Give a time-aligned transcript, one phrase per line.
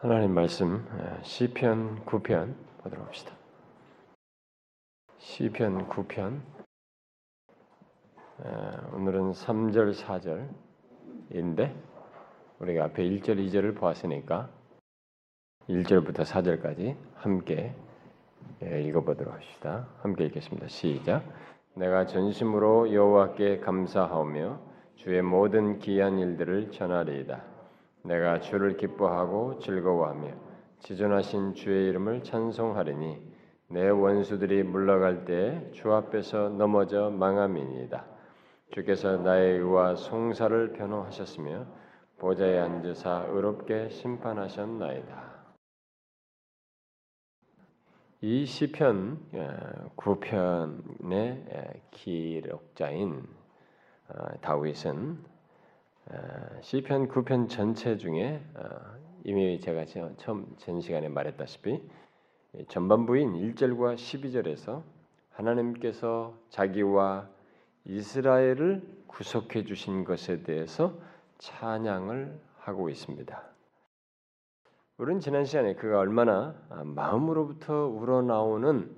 [0.00, 2.54] 하나님 말씀 예, 시편 9편
[2.84, 3.34] 보도록 합시다.
[5.18, 6.40] 시편 9편
[8.44, 9.92] 예, 오늘은 3절
[11.32, 11.74] 4절인데
[12.60, 14.48] 우리가 앞에 1절 2절을 보았으니까
[15.68, 17.74] 1절부터 4절까지 함께
[18.62, 19.88] 예, 읽어보도록 합시다.
[20.02, 20.68] 함께 읽겠습니다.
[20.68, 21.24] 시작.
[21.74, 24.60] 내가 전심으로 여호와께 감사하오며
[24.94, 27.57] 주의 모든 기한 일들을 전하리이다.
[28.02, 30.32] 내가 주를 기뻐하고 즐거워하며
[30.80, 33.28] 지존하신 주의 이름을 찬송하리니
[33.70, 38.04] 내 원수들이 물러갈 때 주 앞에서 넘어져 망함이니이다.
[38.72, 41.66] 주께서 나의 의와 송사를 변호하셨으며
[42.18, 45.38] 보좌에 앉으사 의롭게 심판하셨나이다.
[48.20, 53.22] 이 시편 9편의 어, 기록자인
[54.08, 55.37] 어, 다윗은 어,
[56.62, 58.62] 시편 9편 전체 중에 어,
[59.24, 59.84] 이미 제가
[60.16, 61.82] 처음 전 시간에 말했다시피
[62.68, 64.82] 전반부인 1절과 12절에서
[65.30, 67.28] 하나님께서 자기와
[67.84, 70.94] 이스라엘을 구속해 주신 것에 대해서
[71.38, 73.42] 찬양을 하고 있습니다.
[74.96, 78.96] 우리는 지난 시간에 그가 얼마나 마음으로부터 우러나오는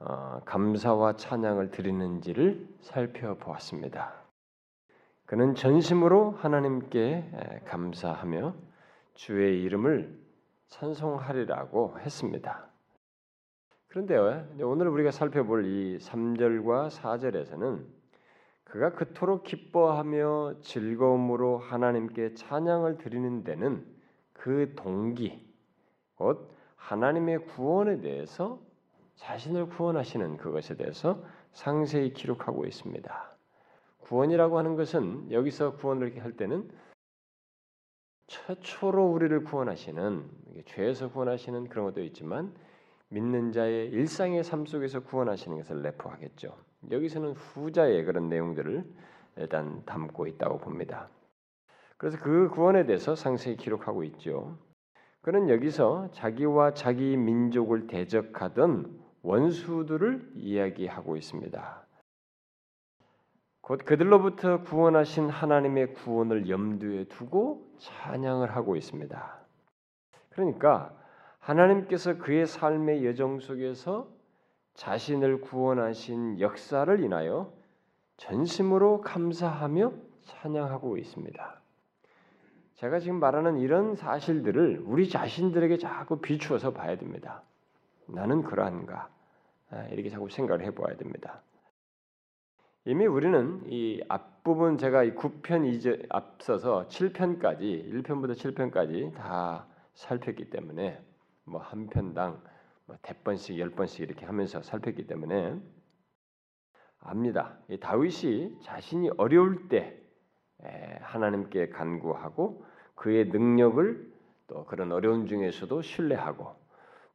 [0.00, 4.21] 어, 감사와 찬양을 드리는지를 살펴보았습니다.
[5.32, 8.54] 그는 전심으로 하나님께 감사하며
[9.14, 10.20] 주의 이름을
[10.68, 12.66] 찬송하리라고 했습니다.
[13.86, 14.18] 그런데
[14.60, 17.82] 오늘 우리가 살펴볼 이 3절과 4절에서는
[18.64, 23.86] 그가 그토록 기뻐하며 즐거움으로 하나님께 찬양을 드리는 데는
[24.34, 25.50] 그 동기,
[26.14, 28.60] 곧 하나님의 구원에 대해서
[29.14, 33.31] 자신을 구원하시는 그것에 대해서 상세히 기록하고 있습니다.
[34.12, 36.70] 구원이라고 하는 것은 여기서 구원을 할 때는
[38.26, 40.28] 최초로 우리를 구원하시는
[40.66, 42.54] 죄에서 구원하시는 그런 것도 있지만
[43.08, 46.54] 믿는 자의 일상의 삶 속에서 구원하시는 것을 내포하겠죠.
[46.90, 48.84] 여기서는 후자의 그런 내용들을
[49.36, 51.08] 일단 담고 있다고 봅니다.
[51.96, 54.58] 그래서 그 구원에 대해서 상세히 기록하고 있죠.
[55.22, 61.81] 그는 여기서 자기와 자기 민족을 대적하던 원수들을 이야기하고 있습니다.
[63.62, 69.38] 곧 그들로부터 구원하신 하나님의 구원을 염두에 두고 찬양을 하고 있습니다.
[70.30, 70.92] 그러니까
[71.38, 74.08] 하나님께서 그의 삶의 여정 속에서
[74.74, 77.52] 자신을 구원하신 역사를 인하여
[78.16, 79.92] 전심으로 감사하며
[80.22, 81.60] 찬양하고 있습니다.
[82.76, 87.42] 제가 지금 말하는 이런 사실들을 우리 자신들에게 자꾸 비추어서 봐야 됩니다.
[88.06, 89.08] 나는 그러한가?
[89.70, 91.42] 아, 이렇게 자꾸 생각을 해봐야 됩니다.
[92.84, 101.00] 이미 우리는 이 앞부분 제가 이 9편 이제 앞서서 7편까지 1편부터 7편까지 다 살폈기 때문에
[101.44, 102.42] 뭐 한 편당
[102.86, 105.60] 뭐 대번씩 열 번씩 이렇게 하면서 살폈기 때문에
[106.98, 107.56] 압니다.
[107.68, 110.00] 이 다윗이 자신이 어려울 때
[111.02, 112.64] 하나님께 간구하고
[112.96, 114.12] 그의 능력을
[114.48, 116.56] 또 그런 어려운 중에서도 신뢰하고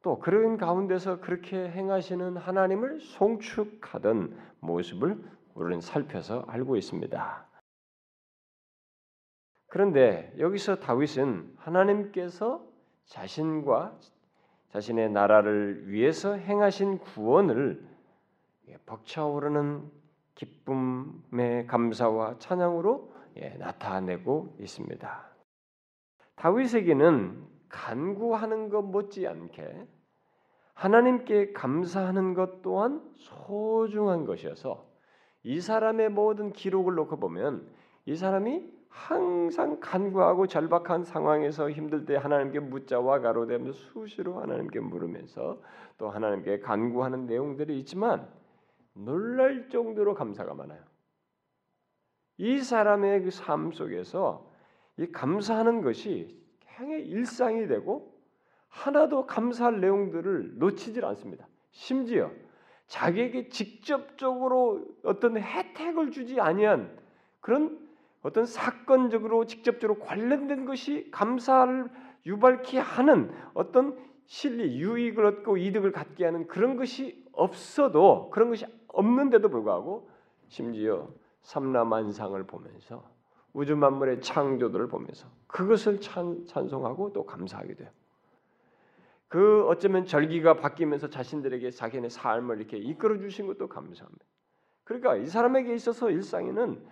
[0.01, 7.47] 또 그런 가운데서 그렇게 행하시는 하나님을 송축하던 모습을 우리는 살펴서 알고 있습니다.
[9.68, 12.63] 그런데 여기서 다윗은 하나님께서
[13.06, 13.97] 자신과
[14.69, 17.84] 자신의 나라를 위해서 행하신 구원을
[18.85, 19.91] 벅차오르는
[20.35, 25.28] 기쁨의 감사와 찬양으로 예, 나타내고 있습니다.
[26.35, 29.88] 다윗에게는 간구하는 것 못지않게
[30.75, 34.87] 하나님께 감사하는 것 또한 소중한 것이어서
[35.47, 37.66] 이 사람의 모든 기록을 놓고 보면
[38.06, 45.62] 이 사람이 항상 간구하고 절박한 상황에서 힘들 때 하나님께 묻자와 가로되면서 수시로 하나님께 물으면서
[45.97, 48.28] 또 하나님께 간구하는 내용들이 있지만
[48.91, 50.84] 놀랄 정도로 감사가 많아요.
[52.35, 54.52] 이 사람의 그 삶 속에서
[54.97, 56.44] 이 감사하는 것이
[56.78, 58.19] 행의 일상이 되고
[58.67, 61.47] 하나도 감사할 내용들을 놓치질 않습니다.
[61.72, 62.32] 심지어
[62.87, 66.97] 자기에게 직접적으로 어떤 혜택을 주지 아니한
[67.41, 67.87] 그런
[68.23, 71.89] 어떤 사건적으로 직접적으로 관련된 것이 감사를
[72.25, 79.49] 유발케 하는 어떤 실리 유익을 얻고 이득을 갖게 하는 그런 것이 없어도 그런 것이 없는데도
[79.49, 80.09] 불구하고
[80.47, 81.07] 심지어
[81.43, 83.09] 삼라만상을 보면서
[83.53, 87.89] 우주 만물의 창조들을 보면서 그것을 찬, 찬송하고 또 감사하게 돼요.
[89.28, 94.26] 그 어쩌면 절기가 바뀌면서 자신들에게 자기네 삶을 이렇게 이끌어 주신 것도 감사합니다.
[94.84, 96.85] 그러니까 이 사람에게 있어서 일상에는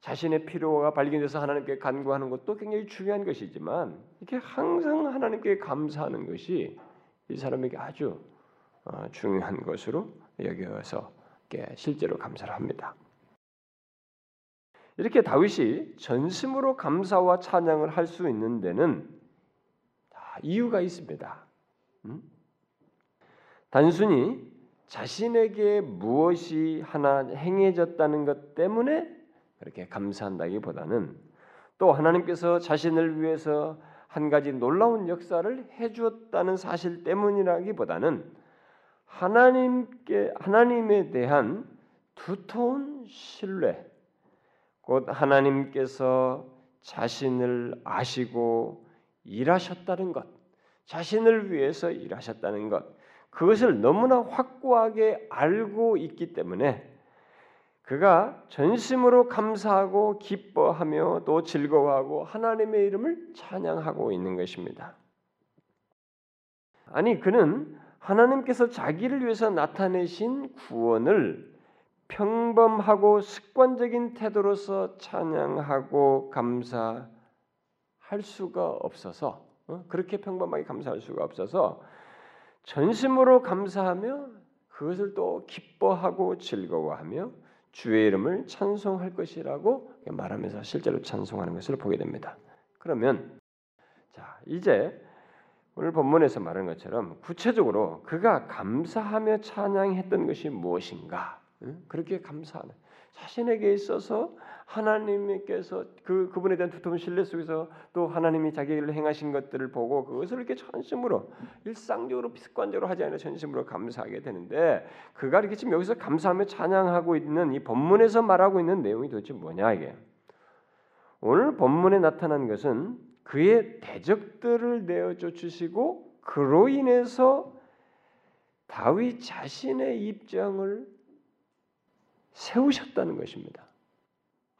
[0.00, 6.78] 자신의 필요가 발견돼서 하나님께 간구하는 것도 굉장히 중요한 것이지만 이렇게 항상 하나님께 감사하는 것이
[7.28, 8.20] 이 사람에게 아주
[8.84, 11.12] 어, 중요한 것으로 여겨서
[11.76, 12.94] 실제로 감사를 합니다.
[14.96, 19.08] 이렇게 다윗이 전심으로 감사와 찬양을 할 수 있는 데는
[20.42, 21.51] 이유가 있습니다.
[22.04, 22.22] 음?
[23.70, 24.50] 단순히
[24.86, 29.08] 자신에게 무엇이 하나 행해졌다는 것 때문에
[29.58, 31.16] 그렇게 감사한다기보다는
[31.78, 33.78] 또 하나님께서 자신을 위해서
[34.08, 38.30] 한 가지 놀라운 역사를 해주었다는 사실 때문이라기보다는
[39.06, 41.66] 하나님께 하나님에 대한
[42.14, 43.84] 두터운 신뢰,
[44.80, 46.46] 곧 하나님께서
[46.82, 48.86] 자신을 아시고
[49.24, 50.26] 일하셨다는 것,
[50.86, 52.84] 자신을 위해서 일하셨다는 것,
[53.30, 56.88] 그것을 너무나 확고하게 알고 있기 때문에
[57.82, 64.94] 그가 전심으로 감사하고 기뻐하며 또 즐거워하고 하나님의 이름을 찬양하고 있는 것입니다.
[66.86, 71.52] 아니 그는 하나님께서 자기를 위해서 나타내신 구원을
[72.08, 77.08] 평범하고 습관적인 태도로서 찬양하고 감사할
[78.20, 79.51] 수가 없어서 어?
[79.88, 81.82] 그렇게 평범하게 감사할 수가 없어서
[82.64, 84.26] 전심으로 감사하며
[84.68, 87.30] 그것을 또 기뻐하고 즐거워하며
[87.72, 92.36] 주의 이름을 찬송할 것이라고 말하면서 실제로 찬송하는 것을 보게 됩니다.
[92.78, 93.38] 그러면
[94.12, 95.00] 자 이제
[95.74, 101.40] 오늘 본문에서 말한 것처럼 구체적으로 그가 감사하며 찬양했던 것이 무엇인가?
[101.88, 102.74] 그렇게 감사하는
[103.12, 104.34] 자신에게 있어서
[104.72, 110.54] 하나님께서 그 그분에 대한 두터운 신뢰 속에서 또 하나님이 자기를 행하신 것들을 보고 그것을 이렇게
[110.54, 111.30] 전심으로
[111.66, 117.60] 일상적으로 습관적으로 하지 않아 전심으로 감사하게 되는데 그가 이렇게 지금 여기서 감사하며 찬양하고 있는 이
[117.60, 119.94] 본문에서 말하고 있는 내용이 도대체 뭐냐 이게
[121.20, 127.52] 오늘 본문에 나타난 것은 그의 대적들을 내어 쫓으시고 그로 인해서
[128.66, 130.86] 다윗 자신의 입장을
[132.32, 133.71] 세우셨다는 것입니다.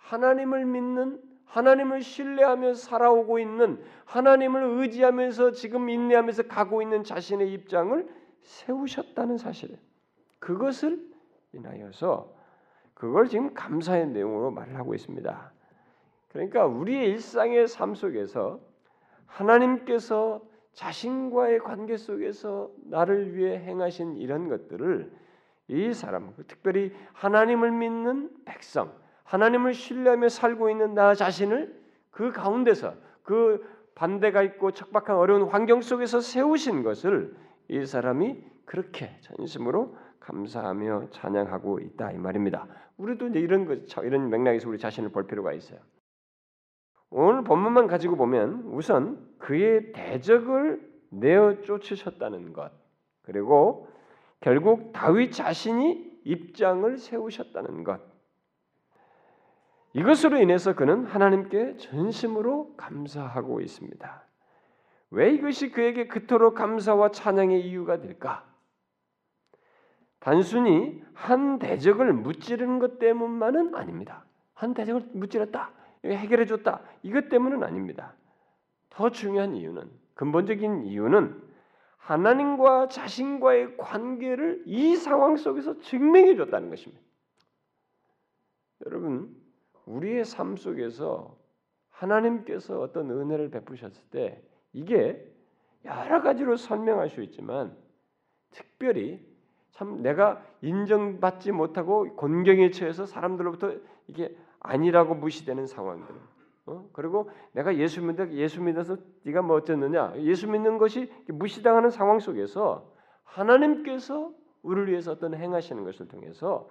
[0.03, 8.09] 하나님을 믿는 하나님을 신뢰하며 살아오고 있는 하나님을 의지하면서 지금 인내하면서 가고 있는 자신의 입장을
[8.43, 9.79] 세우셨다는 사실.
[10.39, 10.99] 그것을
[11.53, 12.35] 인하여서
[12.95, 15.53] 그걸 지금 감사의 내용으로 말을 하고 있습니다.
[16.29, 18.61] 그러니까 우리의 일상의 삶 속에서
[19.27, 25.13] 하나님께서 자신과의 관계 속에서 나를 위해 행하신 이런 것들을
[25.69, 28.93] 이 사람, 특별히 하나님을 믿는 백성,
[29.33, 31.75] 하나님을 신뢰하며 살고 있는 나 자신을
[32.11, 32.93] 그 가운데서
[33.23, 37.35] 그 반대가 있고 척박한 어려운 환경 속에서 세우신 것을
[37.69, 42.67] 이 사람이 그렇게 전심으로 감사하며 찬양하고 있다 이 말입니다.
[42.99, 45.81] 우리도 이제 이런 것 이런 맥락에서 우리 자신을 볼 필요가 있어요.
[47.09, 52.71] 오늘 본문만 가지고 보면 우선 그의 대적을 내어 쫓으셨다는 것
[53.23, 53.89] 그리고
[54.41, 58.12] 결국 다윗 자신이 입장을 세우셨다는 것
[59.95, 64.23] 이것으로 인해서 그는 하나님께 전심으로 감사하고 있습니다.
[65.11, 68.47] 왜 이것이 그에게 그토록 감사와 찬양의 이유가 될까?
[70.19, 74.25] 단순히 한 대적을 무찌르는 것 때문만은 아닙니다.
[74.55, 75.73] 한 대적을 무찌렀다,
[76.05, 78.15] 해결해 줬다 이것 때문은 아닙니다.
[78.89, 81.43] 더 중요한 이유는 근본적인 이유는
[81.97, 87.03] 하나님과 자신과의 관계를 이 상황 속에서 증명해 줬다는 것입니다.
[88.87, 89.42] 여러분
[89.87, 91.37] 우리의 삶 속에서
[91.91, 95.29] 하나님께서 어떤 은혜를 베푸셨을 때 이게
[95.85, 97.77] 여러 가지로 설명할 수 있지만
[98.51, 99.25] 특별히
[99.73, 103.75] 참 내가 인정받지 못하고 곤경에 처해서 사람들로부터
[104.07, 106.15] 이게 아니라고 무시되는 상황들.
[106.67, 106.89] 어?
[106.93, 112.93] 그리고 내가 예수 믿어 예수 믿어서 네가 뭐 어쨌느냐 예수 믿는 것이 무시당하는 상황 속에서
[113.25, 116.69] 하나님께서 우리를 위해서 어떤 행하시는 것을 통해서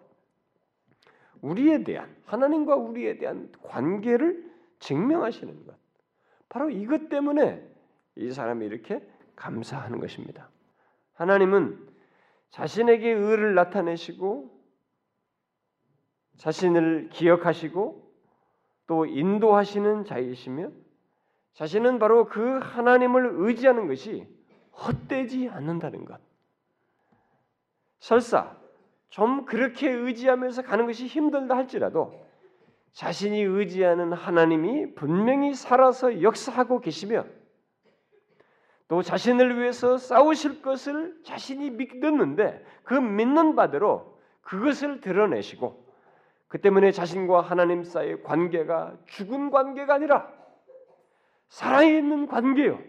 [1.41, 5.75] 우리에 대한 하나님과 우리에 대한 관계를 증명하시는 것.
[6.49, 7.67] 바로 이것 때문에
[8.15, 9.01] 이 사람이 이렇게
[9.35, 10.49] 감사하는 것입니다.
[11.13, 11.87] 하나님은
[12.49, 14.59] 자신에게 의를 나타내시고
[16.37, 18.11] 자신을 기억하시고
[18.87, 20.71] 또 인도하시는 자이시며
[21.53, 24.27] 자신은 바로 그 하나님을 의지하는 것이
[24.73, 26.19] 헛되지 않는다는 것.
[27.99, 28.57] 설사
[29.11, 32.13] 좀 그렇게 의지하면서 가는 것이 힘들다 할지라도
[32.93, 37.25] 자신이 의지하는 하나님이 분명히 살아서 역사하고 계시며
[38.87, 45.85] 또 자신을 위해서 싸우실 것을 자신이 믿었는데 그 믿는 바대로 그것을 드러내시고
[46.47, 50.31] 그 때문에 자신과 하나님 사이의 관계가 죽은 관계가 아니라
[51.49, 52.79] 살아있는 관계요.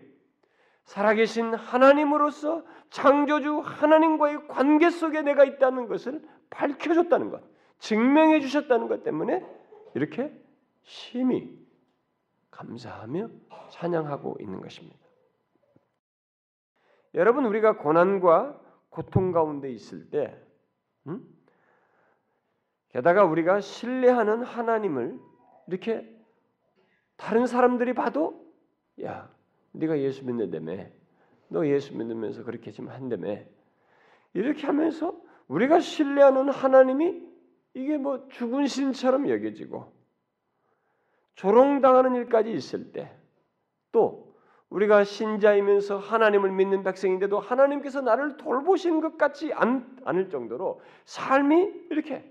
[0.84, 7.42] 살아계신 하나님으로서 창조주 하나님과의 관계 속에 내가 있다는 것을 밝혀줬다는 것,
[7.78, 9.44] 증명해 주셨다는 것 때문에
[9.94, 10.32] 이렇게
[10.82, 11.58] 심히
[12.50, 13.28] 감사하며
[13.70, 14.98] 찬양하고 있는 것입니다.
[17.14, 18.60] 여러분 우리가 고난과
[18.90, 20.38] 고통 가운데 있을 때,
[21.06, 21.26] 음?
[22.90, 25.18] 게다가 우리가 신뢰하는 하나님을
[25.66, 26.06] 이렇게
[27.16, 28.52] 다른 사람들이 봐도
[29.02, 29.30] 야
[29.72, 30.86] 네가 예수 믿는다며?
[31.48, 33.38] 너 예수 믿으면서 그렇게 지금 한다며?
[34.34, 35.14] 이렇게 하면서
[35.48, 37.22] 우리가 신뢰하는 하나님이
[37.74, 39.92] 이게 뭐 죽은 신처럼 여겨지고
[41.34, 43.22] 조롱당하는 일까지 있을 때
[43.92, 44.32] 또
[44.70, 52.24] 우리가 신자이면서 하나님을 믿는 백성인데도 하나님께서 나를 돌보신 것 같지 않, 않을 정도로 삶이 이렇게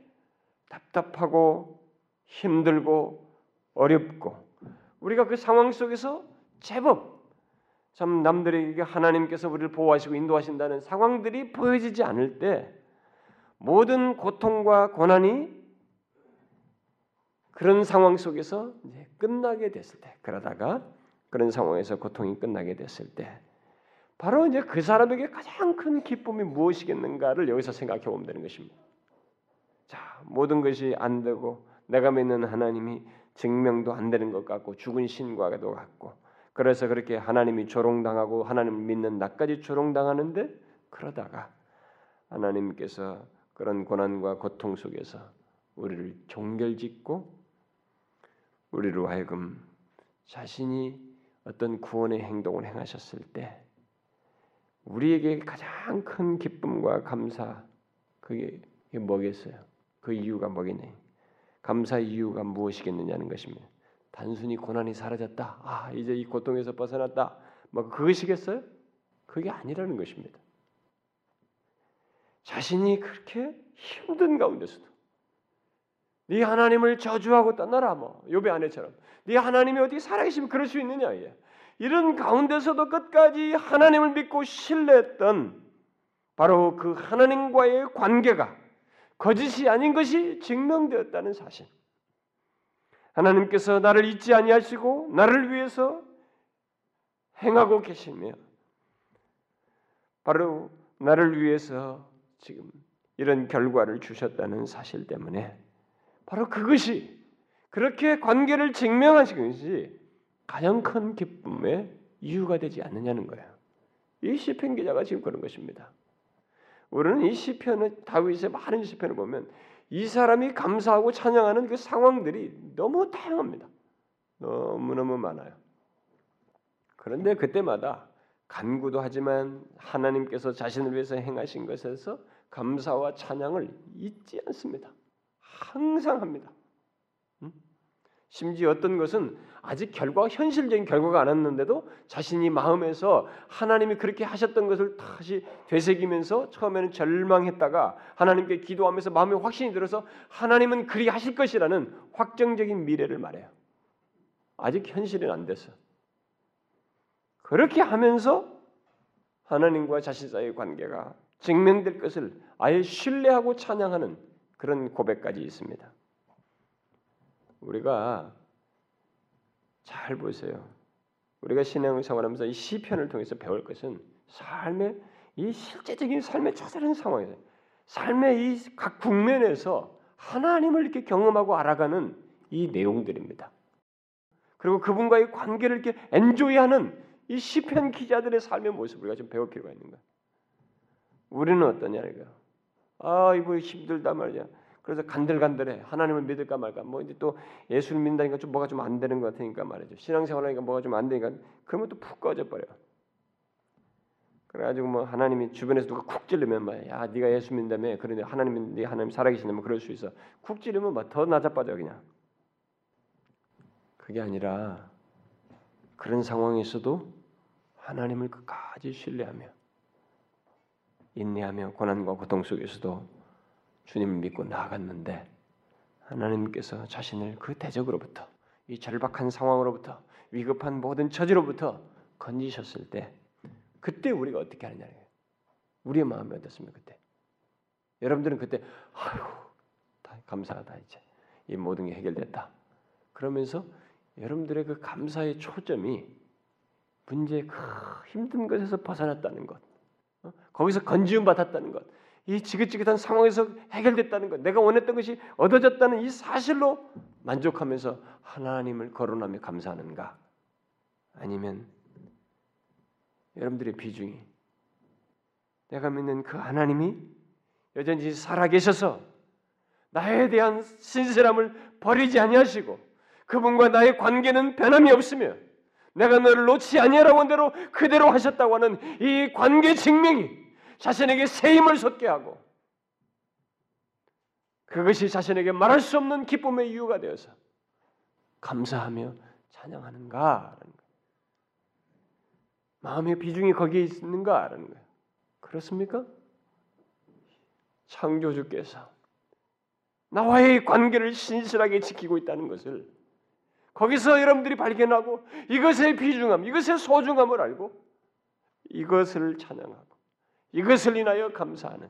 [0.69, 1.79] 답답하고
[2.25, 3.31] 힘들고
[3.75, 4.35] 어렵고
[4.99, 6.23] 우리가 그 상황 속에서
[6.59, 7.20] 제법
[7.93, 12.73] 참 남들에게 하나님께서 우리를 보호하시고 인도하신다는 상황들이 보여지지 않을 때
[13.57, 15.61] 모든 고통과 고난이
[17.51, 18.73] 그런 상황 속에서
[19.17, 20.83] 끝나게 됐을 때 그러다가
[21.29, 23.39] 그런 상황에서 고통이 끝나게 됐을 때
[24.17, 28.75] 바로 이제 그 사람에게 가장 큰 기쁨이 무엇이겠는가를 여기서 생각해 보면 되는 것입니다.
[29.87, 33.03] 자, 모든 것이 안 되고 내가 믿는 하나님이
[33.35, 36.13] 증명도 안 되는 것 같고 죽은 신과도 같고
[36.53, 40.49] 그래서 그렇게 하나님이 조롱당하고 하나님을 믿는 나까지 조롱당하는데
[40.89, 41.53] 그러다가
[42.29, 45.19] 하나님께서 그런 고난과 고통 속에서
[45.75, 47.39] 우리를 종결짓고
[48.71, 49.61] 우리로 하여금
[50.25, 50.99] 자신이
[51.43, 53.61] 어떤 구원의 행동을 행하셨을 때
[54.85, 57.63] 우리에게 가장 큰 기쁨과 감사
[58.19, 59.55] 그게 뭐겠어요?
[59.99, 60.91] 그 이유가 뭐겠냐?
[61.61, 63.70] 감사 이유가 무엇이겠느냐는 것입니다.
[64.11, 65.61] 단순히 고난이 사라졌다.
[65.63, 67.37] 아 이제 이 고통에서 벗어났다.
[67.69, 68.61] 뭐 그것이겠어요?
[69.25, 70.37] 그게 아니라는 것입니다.
[72.43, 74.85] 자신이 그렇게 힘든 가운데서도
[76.27, 81.35] 네 하나님을 저주하고 떠나라 뭐 요배 아내처럼 네 하나님이 어디 살아계시면 그럴 수 있느냐 예.
[81.79, 85.61] 이런 가운데서도 끝까지 하나님을 믿고 신뢰했던
[86.35, 88.55] 바로 그 하나님과의 관계가
[89.17, 91.67] 거짓이 아닌 것이 증명되었다는 사실.
[93.13, 96.01] 하나님께서 나를 잊지 아니하시고 나를 위해서
[97.41, 98.33] 행하고 계시며
[100.23, 102.07] 바로 나를 위해서
[102.39, 102.69] 지금
[103.17, 105.57] 이런 결과를 주셨다는 사실 때문에
[106.25, 107.19] 바로 그것이
[107.69, 109.99] 그렇게 관계를 증명하신 것이
[110.45, 111.91] 가장 큰 기쁨의
[112.21, 113.49] 이유가 되지 않느냐는 거예요.
[114.21, 115.91] 이 시편 기자가 지금 그런 것입니다.
[116.89, 119.49] 우리는 이 시편을 다윗의 많은 시편을 보면
[119.91, 123.67] 이 사람이 감사하고 찬양하는 그 상황들이 너무 다양합니다.
[124.39, 125.53] 너무 너무 많아요.
[126.95, 128.09] 그런데 그때마다
[128.47, 132.19] 간구도 하지만 하나님께서 자신을 위해서 행하신 것에서
[132.49, 134.89] 감사와 찬양을 잊지 않습니다.
[135.39, 136.49] 항상 합니다.
[138.29, 144.97] 심지어 어떤 것은 아직 결과가 현실적인 결과가 안 왔는데도 자신이 마음에서 하나님이 그렇게 하셨던 것을
[144.97, 153.19] 다시 되새기면서 처음에는 절망했다가 하나님께 기도하면서 마음에 확신이 들어서 하나님은 그리 하실 것이라는 확정적인 미래를
[153.19, 153.49] 말해요.
[154.57, 155.71] 아직 현실은 안 됐어.
[157.43, 158.51] 그렇게 하면서
[159.43, 164.17] 하나님과 자신 사이의 관계가 증명될 것을 아예 신뢰하고 찬양하는
[164.57, 165.91] 그런 고백까지 있습니다.
[167.59, 168.33] 우리가
[169.83, 170.67] 잘 보세요.
[171.41, 175.01] 우리가 신앙을 생활하면서 이 시편을 통해서 배울 것은 삶의
[175.37, 177.35] 이 실제적인 삶의 처절한 상황에서
[177.87, 182.15] 삶의 이 각 국면에서 하나님을 이렇게 경험하고 알아가는
[182.51, 183.49] 이 내용들입니다.
[184.57, 186.95] 그리고 그분과의 관계를 이렇게 엔조이하는
[187.27, 189.99] 이 시편 기자들의 삶의 모습을 우리가 좀 배울 필요가 있는 거야.
[191.29, 192.25] 우리는 어떠냐 이거.
[192.99, 194.45] 아 이거 힘들다 말이야.
[194.81, 195.81] 그래서 간들간들해.
[195.85, 196.83] 하나님을 믿을까 말까.
[196.83, 197.37] 뭐 이제 또
[197.69, 199.95] 예수를 믿는다니까 좀 뭐가 좀 안 되는 것 같으니까 말이죠.
[199.97, 201.31] 신앙생활하니까 뭐가 좀 안 되니까
[201.65, 202.63] 그러면 또 푹 꺼져 버려.
[204.47, 208.83] 그래가지고 뭐 하나님이 주변에서 누가 쿡 찌르면 막, 야 네가 예수 믿다며 그런데 하나님 네
[208.83, 210.11] 하나님 살아계신다면 그럴 수 있어.
[210.41, 212.01] 쿡 찌르면 막더 낮아빠져 그냥.
[213.97, 214.89] 그게 아니라
[215.95, 217.13] 그런 상황에서도
[217.77, 219.45] 하나님을 끝까지 신뢰하며
[221.15, 223.20] 인내하며 고난과 고통 속에서도
[223.91, 225.29] 주님을 믿고 나아갔는데
[225.99, 228.25] 하나님께서 자신을 그 대적으로부터
[228.67, 231.81] 이 절박한 상황으로부터 위급한 모든 처지로부터
[232.17, 233.13] 건지셨을 때
[233.81, 235.07] 그때 우리가 어떻게 거예요.
[235.83, 236.97] 우리의 마음이 어떻습니까 그때?
[238.01, 239.21] 여러분들은 그때 아유
[240.01, 241.01] 다 감사하다 이제
[241.47, 242.49] 이 모든 게 해결됐다.
[243.11, 243.65] 그러면서
[244.17, 246.05] 여러분들의 그 감사의 초점이
[247.07, 247.57] 문제의 그
[248.07, 249.59] 힘든 것에서 벗어났다는 것,
[250.23, 250.31] 어?
[250.53, 251.83] 거기서 건지움 받았다는 것,
[252.27, 256.91] 이 지긋지긋한 상황에서 해결됐다는 것, 내가 원했던 것이 얻어졌다는 이 사실로
[257.23, 260.17] 만족하면서 하나님을 거론하며 감사하는가?
[261.15, 261.67] 아니면
[263.37, 264.19] 여러분들의 비중이
[265.69, 266.97] 내가 믿는 그 하나님이
[267.75, 269.01] 여전히 살아계셔서
[269.91, 272.79] 나에 대한 신실함을 버리지 아니하시고
[273.25, 275.35] 그분과 나의 관계는 변함이 없으며
[275.93, 280.40] 내가 너를 놓지 아니하라고 한 대로 그대로 하셨다고 하는 이 관계 증명이
[280.81, 282.43] 자신에게 새 힘을 솟게 하고
[284.65, 287.31] 그것이 자신에게 말할 수 없는 기쁨의 이유가 되어서
[288.39, 289.13] 감사하며
[289.51, 290.73] 찬양하는가라는.
[292.79, 294.85] 마음의 비중이 거기에 있는가라는 거예요.
[295.39, 296.03] 그렇습니까?
[297.85, 298.89] 창조주께서
[300.09, 302.89] 나와의 관계를 신실하게 지키고 있다는 것을
[303.75, 307.85] 거기서 여러분들이 발견하고 이것의 비중함, 이것의 소중함을 알고
[308.71, 309.90] 이것을 찬양하고
[310.53, 311.89] 이것을 인하여 감사하는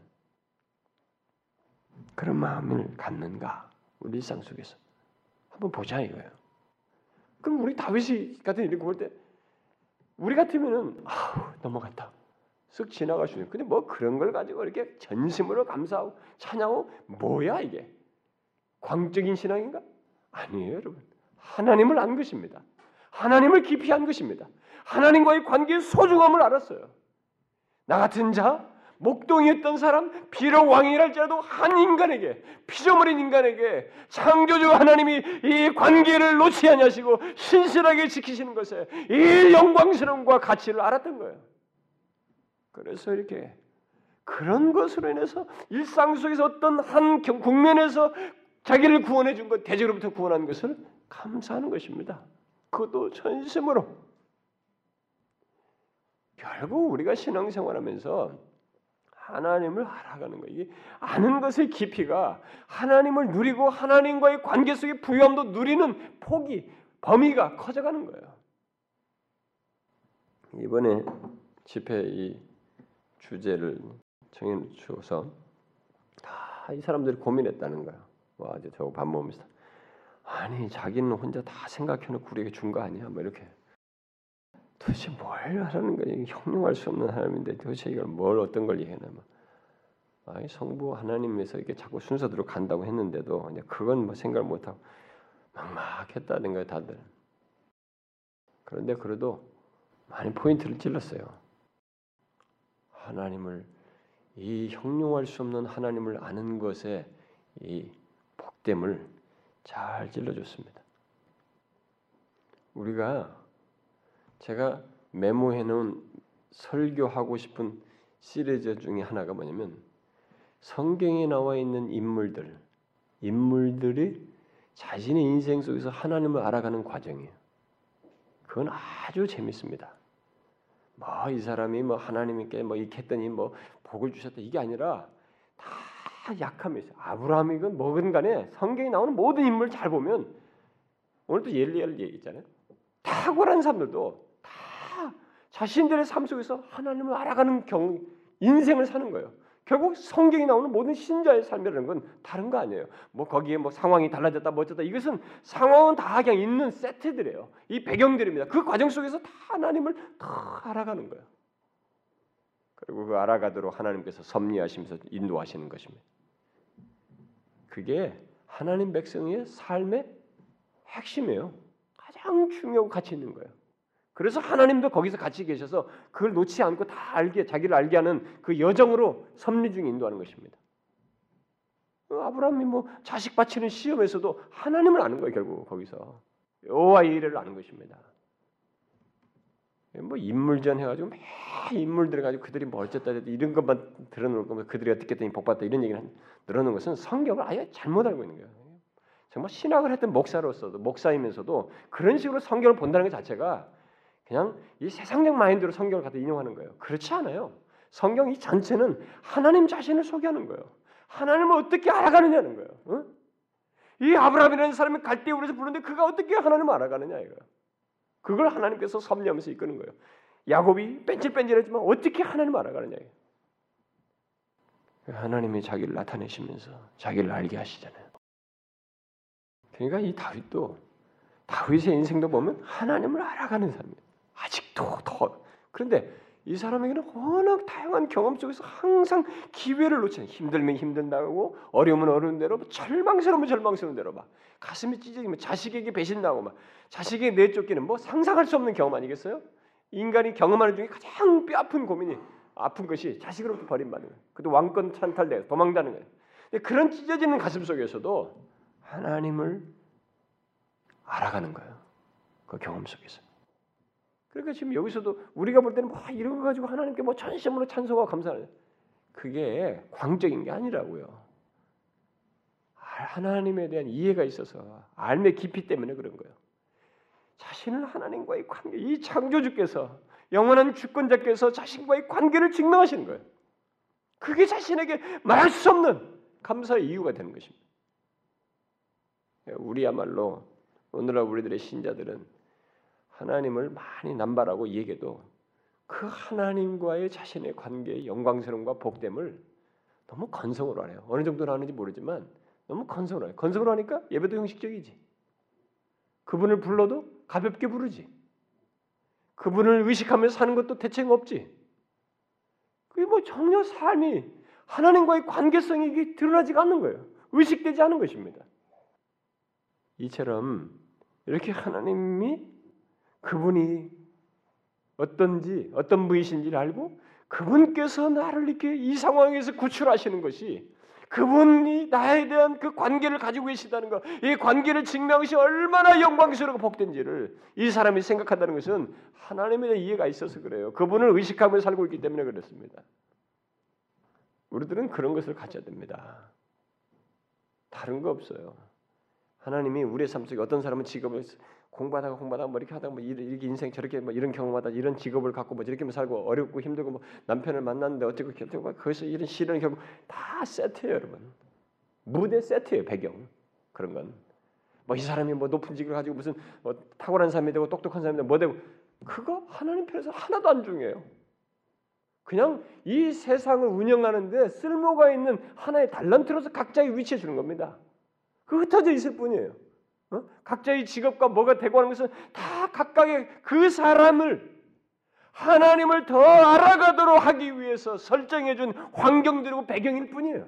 [2.15, 4.75] 그런 마음을 갖는가 우리 일상 속에서
[5.49, 6.29] 한번 보자 이거예요.
[7.41, 9.09] 그럼 우리 다윗이 같은 이렇게 볼때
[10.17, 12.11] 우리 같으면은 아우 넘어갔다.
[12.69, 13.49] 쓱 지나갈 수 있는.
[13.49, 17.89] 근데 뭐 그런 걸 가지고 이렇게 전심으로 감사하고 찬양하고 뭐야 이게?
[18.79, 19.81] 광적인 신앙인가?
[20.31, 21.03] 아니에요, 여러분.
[21.37, 22.61] 하나님을 안 것입니다.
[23.11, 24.47] 하나님을 깊이 한 것입니다.
[24.85, 26.89] 하나님과의 관계의 소중함을 알았어요.
[27.85, 28.65] 나 같은 자,
[28.97, 38.07] 목동이었던 사람, 비록 왕이랄지라도 한 인간에게, 피조물인 인간에게 창조주 하나님이 이 관계를 놓지 아니하시고 신실하게
[38.07, 41.35] 지키시는 것에 이 영광스러움과 가치를 알았던 거예요.
[42.71, 43.53] 그래서 이렇게
[44.23, 48.13] 그런 것으로 인해서 일상 속에서 어떤 한 국면에서
[48.63, 50.77] 자기를 구원해 준 것, 대적으로부터 구원한 것을
[51.09, 52.21] 감사하는 것입니다.
[52.69, 54.10] 그것도 전심으로.
[56.41, 58.31] 결국 우리가 신앙생활하면서
[59.15, 60.65] 하나님을 알아가는 거예요.
[60.99, 66.69] 아는 것의 깊이가 하나님을 누리고 하나님과의 관계 속의 부유함도 누리는 폭이
[67.01, 68.33] 범위가 커져가는 거예요.
[70.55, 71.03] 이번에
[71.63, 72.39] 집회 이
[73.19, 73.79] 주제를
[74.31, 75.31] 정해 주어서
[76.21, 77.99] 다 이 사람들이 고민했다는 거예요.
[78.37, 79.43] 와 이제 저거 밥 먹으면서
[80.23, 83.09] 아니 자기는 혼자 다 생각해놓고 우리에게 준 거 아니야?
[83.09, 83.45] 뭐 이렇게
[84.81, 86.25] 도대체 뭘 하라는 거야?
[86.27, 89.07] 형용할 수 없는 하나님인데 도대체 이걸 뭘 어떤 걸 얘기하나?
[89.11, 89.23] 뭐.
[90.25, 94.79] 아니 성부 하나님에서 이게 자꾸 순서대로 간다고 했는데도 이제 그건 뭐 생각 못 하고
[95.53, 96.99] 막막했다는 거예요, 다들.
[98.63, 99.47] 그런데 그래도
[100.07, 101.21] 많이 포인트를 찔렀어요.
[102.89, 103.65] 하나님을
[104.37, 107.05] 이 형용할 수 없는 하나님을 아는 것에
[107.59, 107.91] 이
[108.37, 109.07] 복됨을
[109.63, 110.81] 잘 찔러줬습니다.
[112.73, 113.40] 우리가
[114.41, 116.01] 제가 메모해 놓은
[116.51, 117.81] 설교하고 싶은
[118.19, 119.77] 시리즈 중에 하나가 뭐냐면
[120.59, 122.57] 성경에 나와 있는 인물들,
[123.21, 124.27] 인물들이
[124.73, 127.31] 자신의 인생 속에서 하나님을 알아가는 과정이에요.
[128.47, 129.93] 그건 아주 재밌습니다.
[130.95, 135.07] 뭐 이 사람이 뭐 하나님께 뭐 이렇게 했더니 뭐 복을 주셨다 이게 아니라
[135.57, 136.93] 다 약함이 있어요.
[136.99, 140.33] 아브라함이건 뭐든 간에 성경에 나오는 모든 인물 잘 보면
[141.27, 142.43] 오늘도 예리엘 얘기했잖아요.
[143.03, 144.30] 탁월한 사람들도 다
[145.61, 147.99] 자신들의 삶 속에서 하나님을 알아가는 경
[148.39, 149.31] 인생을 사는 거예요.
[149.63, 152.87] 결국 성경에 나오는 모든 신자의 삶이라는 건 다른 거 아니에요.
[153.11, 157.47] 뭐 거기에 뭐 상황이 달라졌다 뭐 어쩌다 이것은 상황은 다 그냥 있는 세트들이에요.
[157.69, 158.47] 이 배경들입니다.
[158.47, 161.23] 그 과정 속에서 다 하나님을 다 알아가는 거예요.
[162.73, 166.03] 그리고 그 알아가도록 하나님께서 섭리하시면서 인도하시는 것입니다.
[167.69, 170.07] 그게 하나님 백성의 삶의
[170.87, 171.53] 핵심이에요.
[171.95, 173.60] 가장 중요하고 가치 있는 거예요.
[174.13, 179.27] 그래서 하나님도 거기서 같이 계셔서 그걸 놓지 않고 다 알게 자기를 알게 하는 그 여정으로
[179.35, 180.57] 섭리 중에 인도하는 것입니다.
[182.09, 186.21] 아브라함이 뭐 자식 바치는 시험에서도 하나님을 아는 거예요 결국 거기서
[186.65, 187.97] 여호와 이레를 아는 것입니다.
[189.99, 191.19] 뭐 인물전 해가지고 매
[191.73, 196.01] 인물들 가지고 그들이 뭐 어쨌다 이런 것만 들어놓을 거면 그들이 어떻게 했더니 복받다 이런 얘기를
[196.47, 198.49] 늘어놓는 것은 성경을 아예 잘못 알고 있는 거예요.
[199.31, 203.69] 정말 신학을 했던 목사로서도 목사이면서도 그런 식으로 성경을 본다는 것 자체가
[204.31, 206.73] 그냥 이 세상적 마인드로 성경을 갖다 인용하는 거예요.
[206.79, 207.51] 그렇지 않아요.
[207.89, 210.63] 성경 이 전체는 하나님 자신을 소개하는 거예요.
[211.07, 212.69] 하나님을 어떻게 알아가느냐는 거예요.
[212.85, 213.03] 어?
[213.99, 217.35] 이 아브라함이라는 사람이 갈대우에서 부르는데 그가 어떻게 하나님을 알아가느냐 이거.
[218.21, 219.91] 그걸 하나님께서 섭리하면서 이끄는 거예요.
[220.47, 223.09] 야곱이 뺀질뺀질했지만 어떻게 하나님을 알아가느냐 이거.
[225.11, 228.05] 하나님이 자기를 나타내시면서 자기를 알게 하시잖아요.
[229.73, 230.77] 그러니까 이 다윗도
[231.47, 234.10] 다윗의 인생도 보면 하나님을 알아가는 사람이에요.
[234.43, 236.13] 아직도 더 그런데
[236.45, 243.47] 이 사람에게는 워낙 다양한 경험 속에서 항상 기회를 놓치는 힘들면 힘든다고 어려우면 어려운 대로 절망스러우면
[243.47, 244.27] 절망스러운 대로 막
[244.59, 246.55] 가슴이 찢어지면 자식에게 배신당하고 막
[246.89, 249.41] 자식에게 내쫓기는 뭐 상상할 수 없는 경험 아니겠어요?
[249.91, 252.17] 인간이 경험하는 중에 가장 뼈아픈 고민이
[252.55, 254.21] 아픈 것이 자식으로부터 버림받는 거예요.
[254.33, 256.05] 그것도 왕권 찬탈돼 도망다는 거예요.
[256.49, 258.35] 근데 그런 찢어지는 가슴 속에서도
[258.81, 259.63] 하나님을
[261.05, 261.77] 알아가는 거예요.
[262.45, 263.21] 그 경험 속에서.
[264.31, 268.49] 그러니까 지금 여기서도 우리가 볼 때는 뭐 이런 거 가지고 하나님께 뭐 전심으로 찬송하고 감사하는
[269.11, 271.21] 그게 광적인 게 아니라고요.
[272.75, 276.33] 하나님에 대한 이해가 있어서 알매 깊이 때문에 그런 거예요.
[277.37, 279.99] 자신을 하나님과의 관계, 이 창조주께서
[280.31, 283.21] 영원한 주권자께서 자신과의 관계를 증명하시는 거예요.
[284.17, 287.59] 그게 자신에게 말할 수 없는 감사의 이유가 되는 것입니다.
[289.57, 290.47] 우리야말로
[290.91, 292.25] 오늘날 우리들의 신자들은
[293.21, 295.23] 하나님을 많이 남발하고 얘기해도
[295.87, 299.41] 그 하나님과의 자신의 관계의 영광스러움과 복됨을
[300.07, 301.05] 너무 건성으로 하네요.
[301.07, 302.27] 어느 정도로 하는지 모르지만
[302.67, 303.35] 너무 건성으로 해요.
[303.35, 304.97] 건성으로 하니까 예배도 형식적이지.
[306.23, 308.07] 그분을 불러도 가볍게 부르지.
[309.35, 311.49] 그분을 의식하면서 사는 것도 대책 없지.
[312.89, 314.31] 그게 뭐 전혀 삶이
[314.65, 317.05] 하나님과의 관계성이 드러나지가 않는 거예요.
[317.33, 318.43] 의식되지 않은 것입니다.
[319.97, 320.71] 이처럼
[321.25, 322.51] 이렇게 하나님이
[323.21, 323.89] 그분이
[324.97, 330.69] 어떤지 어떤 분이신지를 알고 그분께서 나를 이렇게 이 상황에서 구출하시는 것이
[331.11, 337.37] 그분이 나에 대한 그 관계를 가지고 계시다는 것, 이 관계를 증명하는 것이 얼마나 영광스럽고 복된지를
[337.57, 340.71] 이 사람이 생각한다는 것은 하나님에 대한 이해가 있어서 그래요.
[340.71, 342.81] 그분을 의식하며 살고 있기 때문에 그렇습니다.
[344.51, 346.31] 우리들은 그런 것을 가져야 됩니다.
[347.69, 348.55] 다른 거 없어요.
[349.39, 351.23] 하나님이 우리의 삶 속에 어떤 사람은 직업을
[351.71, 355.55] 공부하다가 공부하다가 뭐 이렇게 하다가 뭐 이렇게 인생 저렇게 뭐 이런 경험하다 이런 직업을 갖고
[355.55, 360.43] 뭐 이렇게 살고 어렵고 힘들고 뭐 남편을 만났는데 어떻게 결국 거기서 이런 시련 결국 다
[360.45, 361.19] 세트예요, 여러분.
[362.03, 363.27] 무대 세트예요, 배경
[363.71, 364.13] 그런 건.
[364.85, 368.27] 뭐 이 사람이 뭐 높은 직을 가지고 무슨 뭐 탁월한 사람이 되고 똑똑한 사람이 되고
[368.27, 368.55] 뭐 되고
[369.05, 371.01] 그거 하나님 편에서 하나도 안 중요해요.
[372.23, 377.77] 그냥 이 세상을 운영하는데 쓸모가 있는 하나의 달란트로서 각자의 위치에 주는 겁니다.
[378.45, 379.53] 그 흩어져 있을 뿐이에요.
[380.11, 380.23] 어?
[380.43, 384.51] 각자의 직업과 뭐가 되고 하는 것은 다 각각의 그 사람을
[385.31, 390.47] 하나님을 더 알아가도록 하기 위해서 설정해 준 환경들이고 배경일 뿐이에요.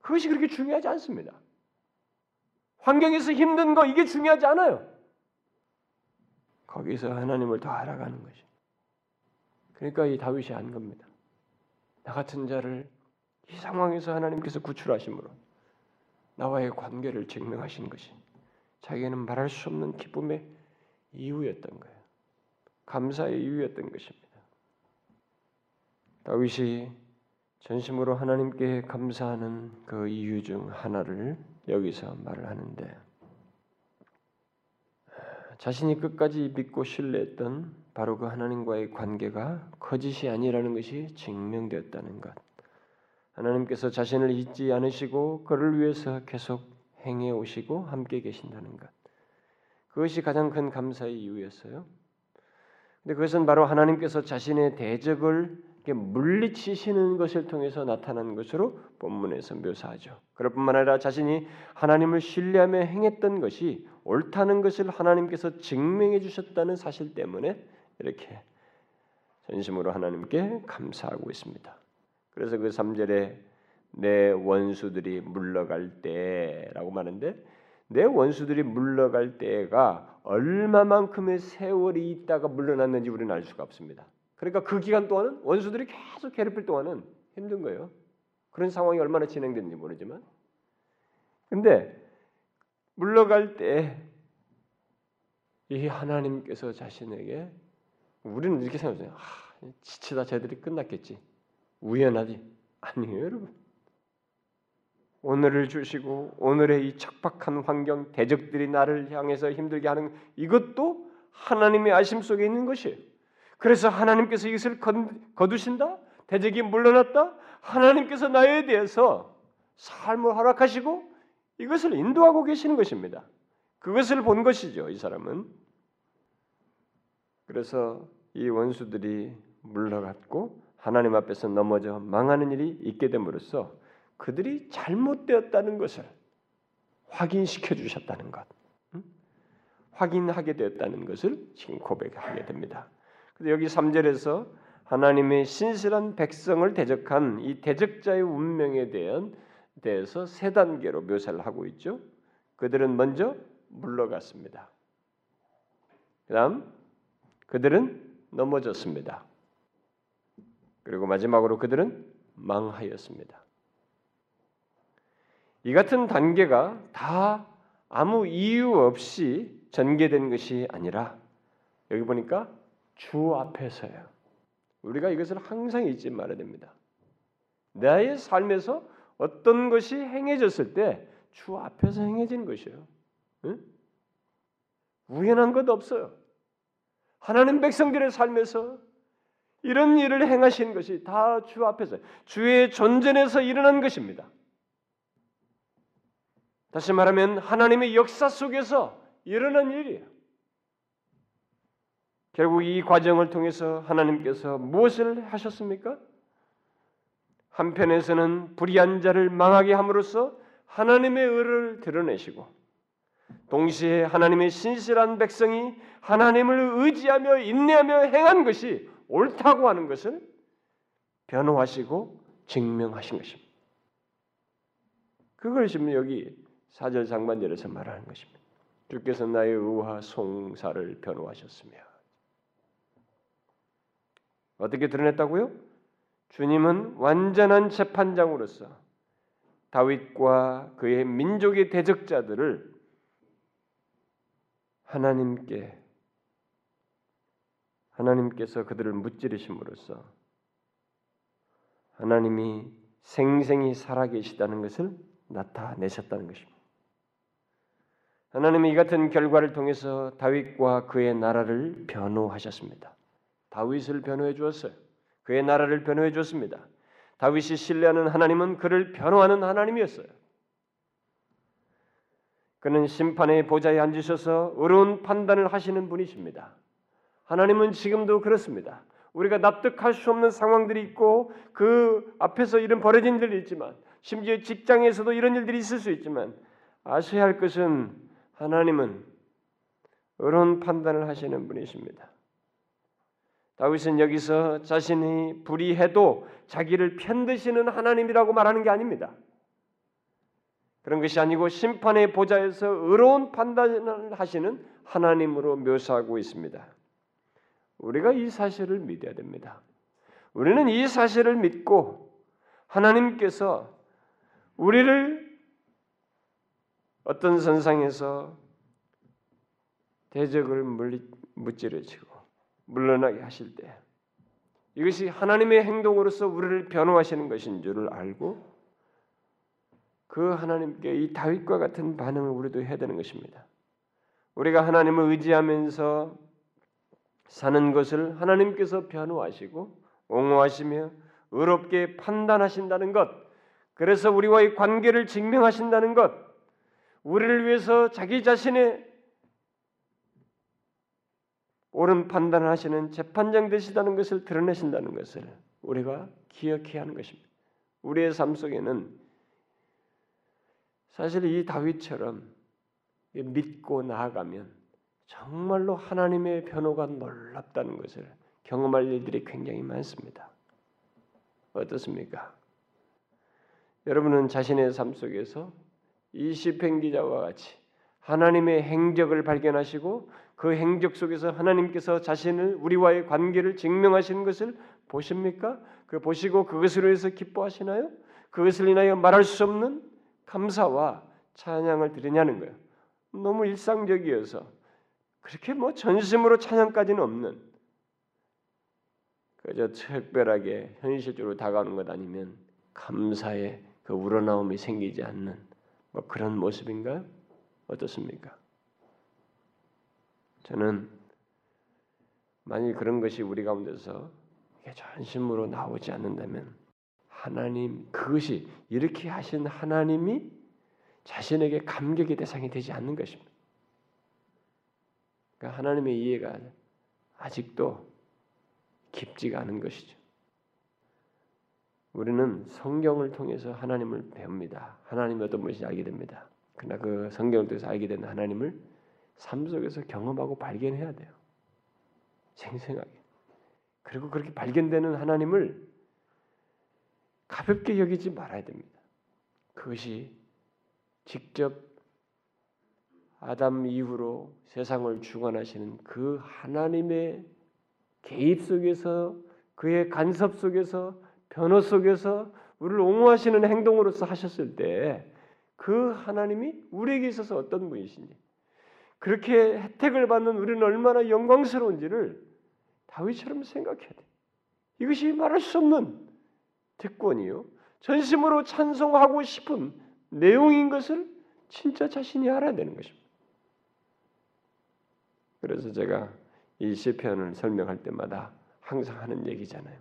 [0.00, 1.32] 그것이 그렇게 중요하지 않습니다.
[2.78, 4.86] 환경에서 힘든 거 이게 중요하지 않아요.
[6.66, 8.44] 거기서 하나님을 더 알아가는 것이.
[9.74, 11.06] 그러니까 이 다윗이 한 겁니다.
[12.04, 12.88] 나 같은 자를
[13.48, 15.30] 이 상황에서 하나님께서 구출하심으로
[16.36, 18.12] 나와의 관계를 증명하신 것이
[18.82, 20.46] 자기는 말할 수 없는 기쁨의
[21.12, 21.96] 이유였던 거예요.
[22.86, 24.28] 감사의 이유였던 것입니다.
[26.24, 26.90] 다윗이
[27.60, 32.96] 전심으로 하나님께 감사하는 그 이유 중 하나를 여기서 말을 하는데
[35.58, 42.34] 자신이 끝까지 믿고 신뢰했던 바로 그 하나님과의 관계가 거짓이 아니라는 것이 증명되었다는 것.
[43.34, 46.62] 하나님께서 자신을 잊지 않으시고 그를 위해서 계속
[47.04, 48.88] 행해 오시고 함께 계신다는 것.
[49.88, 51.84] 그것이 가장 큰 감사의 이유였어요.
[53.02, 60.18] 근데 그것은 바로 하나님께서 자신의 대적을 물리치시는 것을 통해서 나타난 것으로 본문에서 묘사하죠.
[60.32, 67.62] 그럴 뿐만 아니라 자신이 하나님을 신뢰하며 행했던 것이 옳다는 것을 하나님께서 증명해 주셨다는 사실 때문에
[67.98, 68.40] 이렇게
[69.50, 71.83] 전심으로 하나님께 감사하고 있습니다.
[72.34, 73.36] 그래서 그 3절에
[73.92, 77.44] 내 원수들이 물러갈 때라고 말하는데
[77.88, 84.06] 내 원수들이 물러갈 때가 얼마만큼의 세월이 있다가 물러났는지 우리는 알 수가 없습니다.
[84.36, 87.90] 그러니까 그 기간 동안은 원수들이 계속 괴롭힐 동안은 힘든 거예요.
[88.50, 90.22] 그런 상황이 얼마나 진행됐는지 모르지만
[91.48, 91.94] 근데
[92.94, 94.14] 물러갈 때
[95.68, 97.50] 이 하나님께서 자신에게
[98.22, 99.12] 우리는 이렇게 생각해요.
[99.16, 101.18] 아, 지치다 쟤들이 끝났겠지.
[101.84, 102.40] 우연하지?
[102.80, 103.54] 아니에요, 여러분.
[105.22, 112.44] 오늘을 주시고 오늘의 이 척박한 환경, 대적들이 나를 향해서 힘들게 하는 이것도 하나님의 아심 속에
[112.44, 112.96] 있는 것이에요.
[113.58, 114.80] 그래서 하나님께서 이것을
[115.34, 115.98] 거두신다?
[116.26, 117.34] 대적이 물러났다?
[117.60, 119.38] 하나님께서 나에 대해서
[119.76, 121.14] 삶을 허락하시고
[121.58, 123.24] 이것을 인도하고 계시는 것입니다.
[123.78, 125.46] 그것을 본 것이죠, 이 사람은.
[127.46, 133.74] 그래서 이 원수들이 물러갔고 하나님 앞에서 넘어져 망하는 일이 있게 됨으로써
[134.18, 136.04] 그들이 잘못되었다는 것을
[137.08, 138.46] 확인시켜 주셨다는 것,
[138.94, 139.02] 음?
[139.92, 142.86] 확인하게 되었다는 것을 지금 고백하게 됩니다.
[143.32, 144.46] 그래서 여기 3절에서
[144.84, 149.34] 하나님의 신실한 백성을 대적한 이 대적자의 운명에 대한
[149.80, 151.98] 대해서 세 단계로 묘사를 하고 있죠.
[152.56, 153.34] 그들은 먼저
[153.68, 154.68] 물러갔습니다.
[156.26, 156.70] 그다음
[157.46, 159.24] 그들은 넘어졌습니다.
[160.84, 163.42] 그리고 마지막으로 그들은 망하였습니다.
[165.64, 167.46] 이 같은 단계가 다
[167.88, 171.18] 아무 이유 없이 전개된 것이 아니라
[171.90, 172.48] 여기 보니까
[172.94, 174.08] 주 앞에서요.
[174.82, 176.72] 우리가 이것을 항상 잊지 말아야 됩니다.
[177.72, 178.86] 나의 삶에서
[179.18, 182.86] 어떤 것이 행해졌을 때 주 앞에서 행해진 것이에요.
[183.44, 183.60] 응?
[185.08, 186.16] 우연한 것 없어요.
[187.18, 188.78] 하나님 백성들의 삶에서
[189.64, 191.96] 이런 일을 행하신 것이 다 주 앞에서
[192.26, 194.30] 주의 존전에서 일어난 것입니다.
[196.70, 200.06] 다시 말하면 하나님의 역사 속에서 일어난 일이에요.
[202.32, 205.98] 결국 이 과정을 통해서 하나님께서 무엇을 하셨습니까?
[207.50, 212.52] 한편에서는 불의한 자를 망하게 함으로써 하나님의 의를 드러내시고
[213.48, 220.20] 동시에 하나님의 신실한 백성이 하나님을 의지하며 인내하며 행한 것이 옳다고 하는 것을
[221.28, 223.50] 변호하시고 증명하신 것입니다.
[225.36, 226.36] 그걸 지금 여기
[226.70, 228.40] 사절 상반절에서 말하는 것입니다.
[228.90, 231.72] 주께서 나의 의와 송사를 변호하셨으며
[234.58, 235.52] 어떻게 드러냈다고요?
[236.30, 238.68] 주님은 완전한 재판장으로서
[239.70, 242.74] 다윗과 그의 민족의 대적자들을
[244.84, 245.83] 하나님께
[247.94, 250.04] 하나님께서 그들을 무찌르심으로써
[251.92, 252.70] 하나님이
[253.02, 254.96] 생생히 살아계시다는 것을
[255.28, 256.54] 나타내셨다는 것입니다.
[258.30, 262.96] 하나님이 이 같은 결과를 통해서 다윗과 그의 나라를 변호하셨습니다.
[263.50, 264.72] 다윗을 변호해 주었어요.
[265.22, 266.66] 그의 나라를 변호해 주었습니다.
[267.18, 270.06] 다윗이 신뢰하는 하나님은 그를 변호하는 하나님이었어요.
[272.58, 276.56] 그는 심판의 보좌에 앉으셔서 의로운 판단을 하시는 분이십니다.
[277.24, 278.82] 하나님은 지금도 그렇습니다.
[279.12, 285.34] 우리가 납득할 수 없는 상황들이 있고 그 앞에서 이런 벌어진 일들이 있지만 심지어 직장에서도 이런
[285.36, 286.34] 일들이 있을 수 있지만
[286.82, 287.94] 아셔야 할 것은
[288.34, 289.04] 하나님은
[290.18, 292.10] 의로운 판단을 하시는 분이십니다.
[293.56, 299.12] 다윗은 여기서 자신이 불의해도 자기를 편드시는 하나님이라고 말하는 게 아닙니다.
[300.82, 306.73] 그런 것이 아니고 심판의 보좌에서 의로운 판단을 하시는 하나님으로 묘사하고 있습니다.
[307.84, 309.60] 우리가 이 사실을 믿어야 됩니다.
[310.32, 312.12] 우리는 이 사실을 믿고
[312.66, 313.78] 하나님께서
[314.56, 315.38] 우리를
[317.04, 318.38] 어떤 선상에서
[320.10, 320.64] 대적을
[321.34, 322.06] 무찌르시고
[322.66, 323.76] 물러나게 하실 때
[324.74, 328.54] 이것이 하나님의 행동으로서 우리를 변호하시는 것인 줄을 알고
[330.06, 333.46] 그 하나님께 이 다윗과 같은 반응을 우리도 해야 되는 것입니다.
[334.36, 336.23] 우리가 하나님을 의지하면서
[337.26, 339.76] 사는 것을 하나님께서 변호하시고
[340.08, 340.90] 옹호하시며
[341.30, 343.08] 의롭게 판단하신다는 것,
[343.74, 346.12] 그래서 우리와의 관계를 증명하신다는 것,
[347.02, 348.92] 우리를 위해서 자기 자신의
[351.72, 355.28] 옳은 판단을 하시는 재판장 되시다는 것을 드러내신다는 것을
[355.62, 357.28] 우리가 기억해야 하는 것입니다.
[357.82, 358.96] 우리의 삶 속에는
[360.92, 362.32] 사실 이 다윗처럼
[363.12, 364.63] 믿고 나아가면
[365.06, 368.10] 정말로 하나님의 변호가 놀랍다는 것을
[368.44, 370.30] 경험할 일들이 굉장히 많습니다.
[371.52, 372.34] 어떻습니까?
[373.86, 375.52] 여러분은 자신의 삶 속에서
[376.12, 377.54] 이 시편 기자와 같이
[378.00, 384.56] 하나님의 행적을 발견하시고 그 행적 속에서 하나님께서 자신을 우리와의 관계를 증명하시는 것을
[384.88, 385.60] 보십니까?
[385.86, 387.90] 그 보시고 그것으로 해서 기뻐하시나요?
[388.30, 389.82] 그것을 인하여 말할 수 없는
[390.26, 391.02] 감사와
[391.34, 392.54] 찬양을 드리냐는 거예요.
[393.12, 394.46] 너무 일상적이어서
[395.24, 397.42] 그렇게 뭐 전심으로 찬양까지는 없는
[399.36, 402.36] 그저 특별하게 현실적으로 다가오는 것 아니면
[402.74, 405.38] 감사의 그 우러나옴이 생기지 않는
[405.92, 407.06] 뭐 그런 모습인가요?
[407.66, 408.36] 어떻습니까?
[410.42, 410.90] 저는
[412.44, 414.10] 만일 그런 것이 우리 가운데서
[414.74, 416.54] 전심으로 나오지 않는다면
[417.08, 420.30] 하나님 그것이 이렇게 하신 하나님이
[421.04, 423.33] 자신에게 감격의 대상이 되지 않는 것입니다.
[425.44, 426.40] 그러니까 하나님의 이해가
[427.18, 427.92] 아직도
[428.92, 429.94] 깊지가 않은 것이죠.
[431.92, 434.78] 우리는 성경을 통해서 하나님을 배웁니다.
[434.84, 436.28] 하나님이 어떤 분인지 알게 됩니다.
[436.56, 438.58] 그러나 그 성경을 통해서 알게 된 하나님을
[439.16, 441.12] 삶 속에서 경험하고 발견해야 돼요.
[442.36, 442.90] 생생하게.
[443.82, 445.68] 그리고 그렇게 발견되는 하나님을
[447.28, 448.80] 가볍게 여기지 말아야 됩니다.
[449.52, 450.16] 그것이
[451.04, 451.73] 직접
[453.26, 457.24] 아담 이후로 세상을 주관하시는 그 하나님의
[458.02, 459.16] 개입 속에서
[459.54, 465.14] 그의 간섭 속에서 변호 속에서 우리를 옹호하시는 행동으로서 하셨을 때
[465.64, 468.14] 그 하나님이 우리에게 있어서 어떤 분이신지
[468.98, 472.22] 그렇게 혜택을 받는 우리는 얼마나 영광스러운지를
[472.86, 474.04] 다윗처럼 생각해야 돼.
[474.80, 476.06] 이것이 말할 수 없는
[476.76, 477.46] 특권이요.
[477.80, 479.72] 전심으로 찬송하고 싶은
[480.10, 481.08] 내용인 것을
[481.48, 483.03] 진짜 자신이 알아야 되는 것입니다.
[485.46, 486.10] 그래서 제가
[486.58, 489.78] 이 시편을 설명할 때마다 항상 하는 얘기잖아요.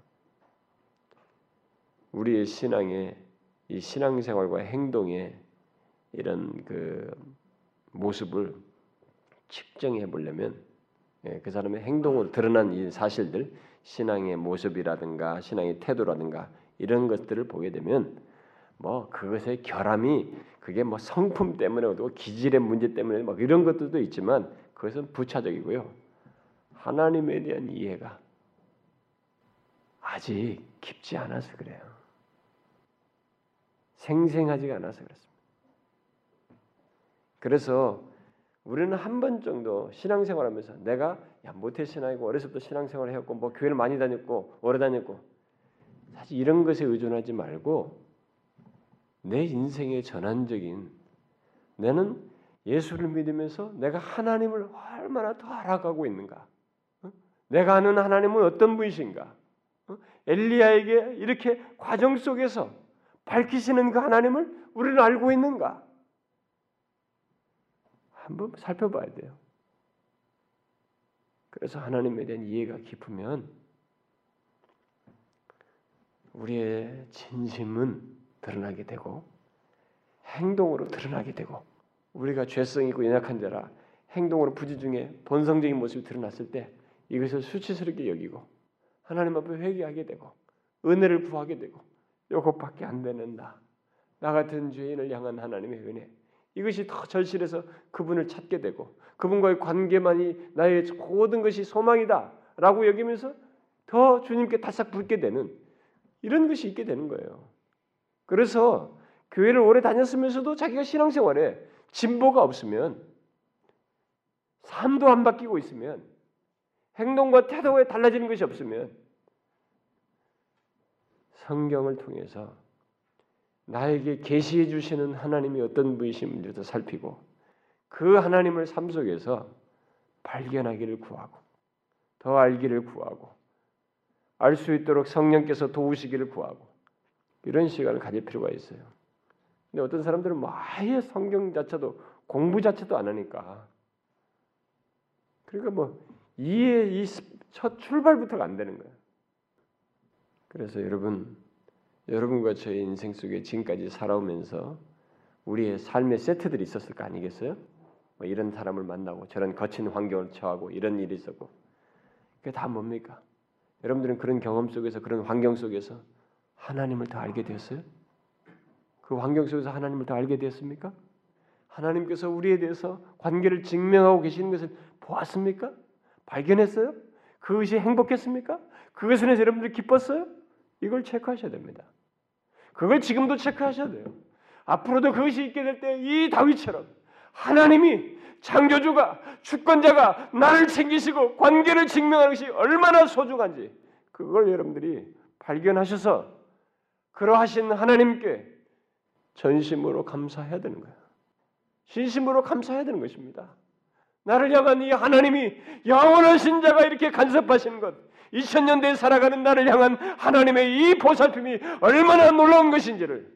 [2.12, 3.16] 우리의 신앙의
[3.70, 5.40] 이 신앙생활과 행동의
[6.12, 7.10] 이런 그
[7.94, 8.54] 모습을
[9.48, 10.62] 측정해 보려면
[11.28, 18.22] 예, 그 사람의 행동으로 드러난 이 사실들, 신앙의 모습이라든가 신앙의 태도라든가 이런 것들을 보게 되면
[18.84, 24.54] 뭐 그것의 결함이 그게 뭐 성품 때문에 또 기질의 문제 때문에 막 이런 것들도 있지만
[24.74, 25.90] 그것은 부차적이고요.
[26.74, 28.20] 하나님에 대한 이해가
[30.02, 31.80] 아직 깊지 않아서 그래요.
[33.96, 35.34] 생생하지가 않아서 그렇습니다.
[37.40, 38.04] 그래서
[38.66, 43.98] 우리는 한 번 정도 신앙생활하면서 내가 야 모태 신앙이고 때 신앙생활 해왔고 뭐 교회를 많이
[43.98, 45.22] 다녔고 오래 다녔고
[46.16, 48.03] 사실 이런 것에 의존하지 말고
[49.24, 50.92] 내 인생의 전환적인
[51.78, 52.30] 나는
[52.66, 56.48] 예수를 믿으면서 내가 하나님을 얼마나 더 알아가고 있는가?
[57.02, 57.12] 어?
[57.48, 59.36] 내가 아는 하나님은 어떤 분이신가?
[59.88, 59.98] 어?
[60.28, 62.74] 엘리야에게 이렇게 과정 속에서
[63.26, 65.84] 밝히시는 그 하나님을 우리는 알고 있는가?
[68.12, 69.38] 한번 살펴봐야 돼요.
[71.50, 73.50] 그래서 하나님에 대한 이해가 깊으면
[76.34, 78.13] 우리의 진심은
[78.44, 79.24] 드러나게 되고
[80.26, 81.64] 행동으로 드러나게 되고
[82.14, 83.72] 우리가 죄성 있고 연약한 자라
[84.12, 86.72] 행동으로 부지 중에 본성적인 모습이 드러났을 때
[87.10, 88.48] 이것을 수치스럽게 여기고
[89.02, 90.32] 하나님 앞에 회개하게 되고
[90.86, 91.82] 은혜를 구하게 되고
[92.32, 93.60] 이것밖에 안 되는 나,
[94.20, 96.10] 나 같은 죄인을 향한 하나님의 은혜
[96.56, 103.34] 이것이 더 절실해서 그분을 찾게 되고 그분과의 관계만이 나의 모든 것이 소망이다라고 여기면서
[103.86, 105.52] 더 주님께 다싹 붙게 되는
[106.22, 107.53] 이런 것이 있게 되는 거예요.
[108.26, 108.98] 그래서
[109.32, 111.60] 교회를 오래 다녔으면서도 자기가 신앙생활에
[111.92, 113.04] 진보가 없으면
[114.64, 116.04] 삶도 안 바뀌고 있으면
[116.98, 118.92] 행동과 태도가 달라지는 것이 없으면
[121.32, 122.56] 성경을 통해서
[123.66, 127.24] 나에게 계시해 주시는 하나님이 어떤 분이신지도 살피고
[127.90, 129.50] 그 하나님을 삶 속에서
[130.24, 131.38] 발견하기를 구하고
[132.20, 133.32] 더 알기를 구하고
[134.38, 136.73] 알 수 있도록 성령께서 도우시기를 구하고
[137.44, 138.80] 이런 시간을 가질 필요가 있어요.
[139.72, 143.68] 근데 어떤 사람들은 뭐 아예 성경 자체도 공부 자체도 안 하니까
[145.46, 146.06] 그러니까 뭐
[146.38, 148.94] 이해 이첫 출발부터가 안 되는 거예요.
[150.48, 151.36] 그래서 여러분
[152.08, 154.78] 여러분과 저의 인생 속에 지금까지 살아오면서
[155.46, 157.58] 우리의 삶의 세트들이 있었을 거 아니겠어요?
[158.18, 161.50] 뭐 이런 사람을 만나고 저런 거친 환경을 처하고 이런 일이 있었고
[162.38, 163.22] 그게 다 뭡니까?
[163.84, 166.00] 여러분들은 그런 경험 속에서 그런 환경 속에서
[166.64, 167.82] 하나님을 더 알게 되었어요?
[169.02, 170.94] 그 환경 속에서 하나님을 더 알게 되었습니까?
[171.68, 174.70] 하나님께서 우리에 대해서 관계를 증명하고 계시는 것을
[175.02, 175.72] 보았습니까?
[176.26, 176.94] 발견했어요?
[177.40, 178.60] 그것이 행복했습니까?
[178.94, 180.26] 그것에 대해서 여러분들이 기뻤어요?
[180.82, 181.84] 이걸 체크하셔야 됩니다.
[182.74, 184.06] 그걸 지금도 체크하셔야 돼요.
[184.66, 186.88] 앞으로도 그것이 있게 될 때 이 다윗처럼
[187.34, 193.72] 하나님이 창조주가 주권자가 나를 챙기시고 관계를 증명하는 것이 얼마나 소중한지
[194.12, 195.06] 그걸 여러분들이
[195.40, 196.43] 발견하셔서
[197.14, 198.46] 그러하신 하나님께
[199.36, 200.96] 전심으로 감사해야 되는 거예요.
[201.86, 203.56] 진심으로 감사해야 되는 것입니다.
[204.24, 205.56] 나를 향한 이 하나님이
[205.86, 207.96] 영원하신 자가 이렇게 간섭하시는 것,
[208.34, 213.32] 2000년대에 살아가는 나를 향한 하나님의 이 보살핌이 얼마나 놀라운 것인지를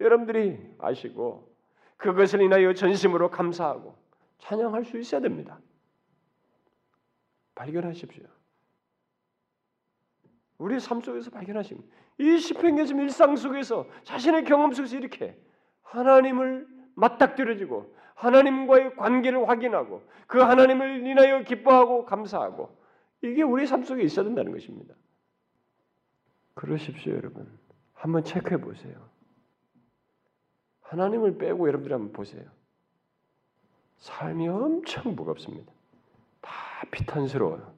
[0.00, 1.50] 여러분들이 아시고
[1.96, 3.96] 그것을 인하여 전심으로 감사하고
[4.38, 5.60] 찬양할 수 있어야 됩니다.
[7.54, 8.24] 발견하십시오.
[10.58, 11.88] 우리의 삶 속에서 발견하십니다.
[12.22, 15.36] 이 시편계 지금 일상 속에서 자신의 경험 속에서 이렇게
[15.82, 22.78] 하나님을 맞닥뜨려지고 하나님과의 관계를 확인하고 그 하나님을 인하여 기뻐하고 감사하고
[23.22, 24.94] 이게 우리 삶 속에 있어야 된다는 것입니다.
[26.54, 27.58] 그러십시오, 여러분.
[27.92, 28.94] 한번 체크해 보세요.
[30.82, 32.44] 하나님을 빼고 여러분들이 한번 보세요.
[33.96, 35.72] 삶이 엄청 무겁습니다.
[36.40, 36.52] 다
[36.90, 37.72] 피탄스러워요.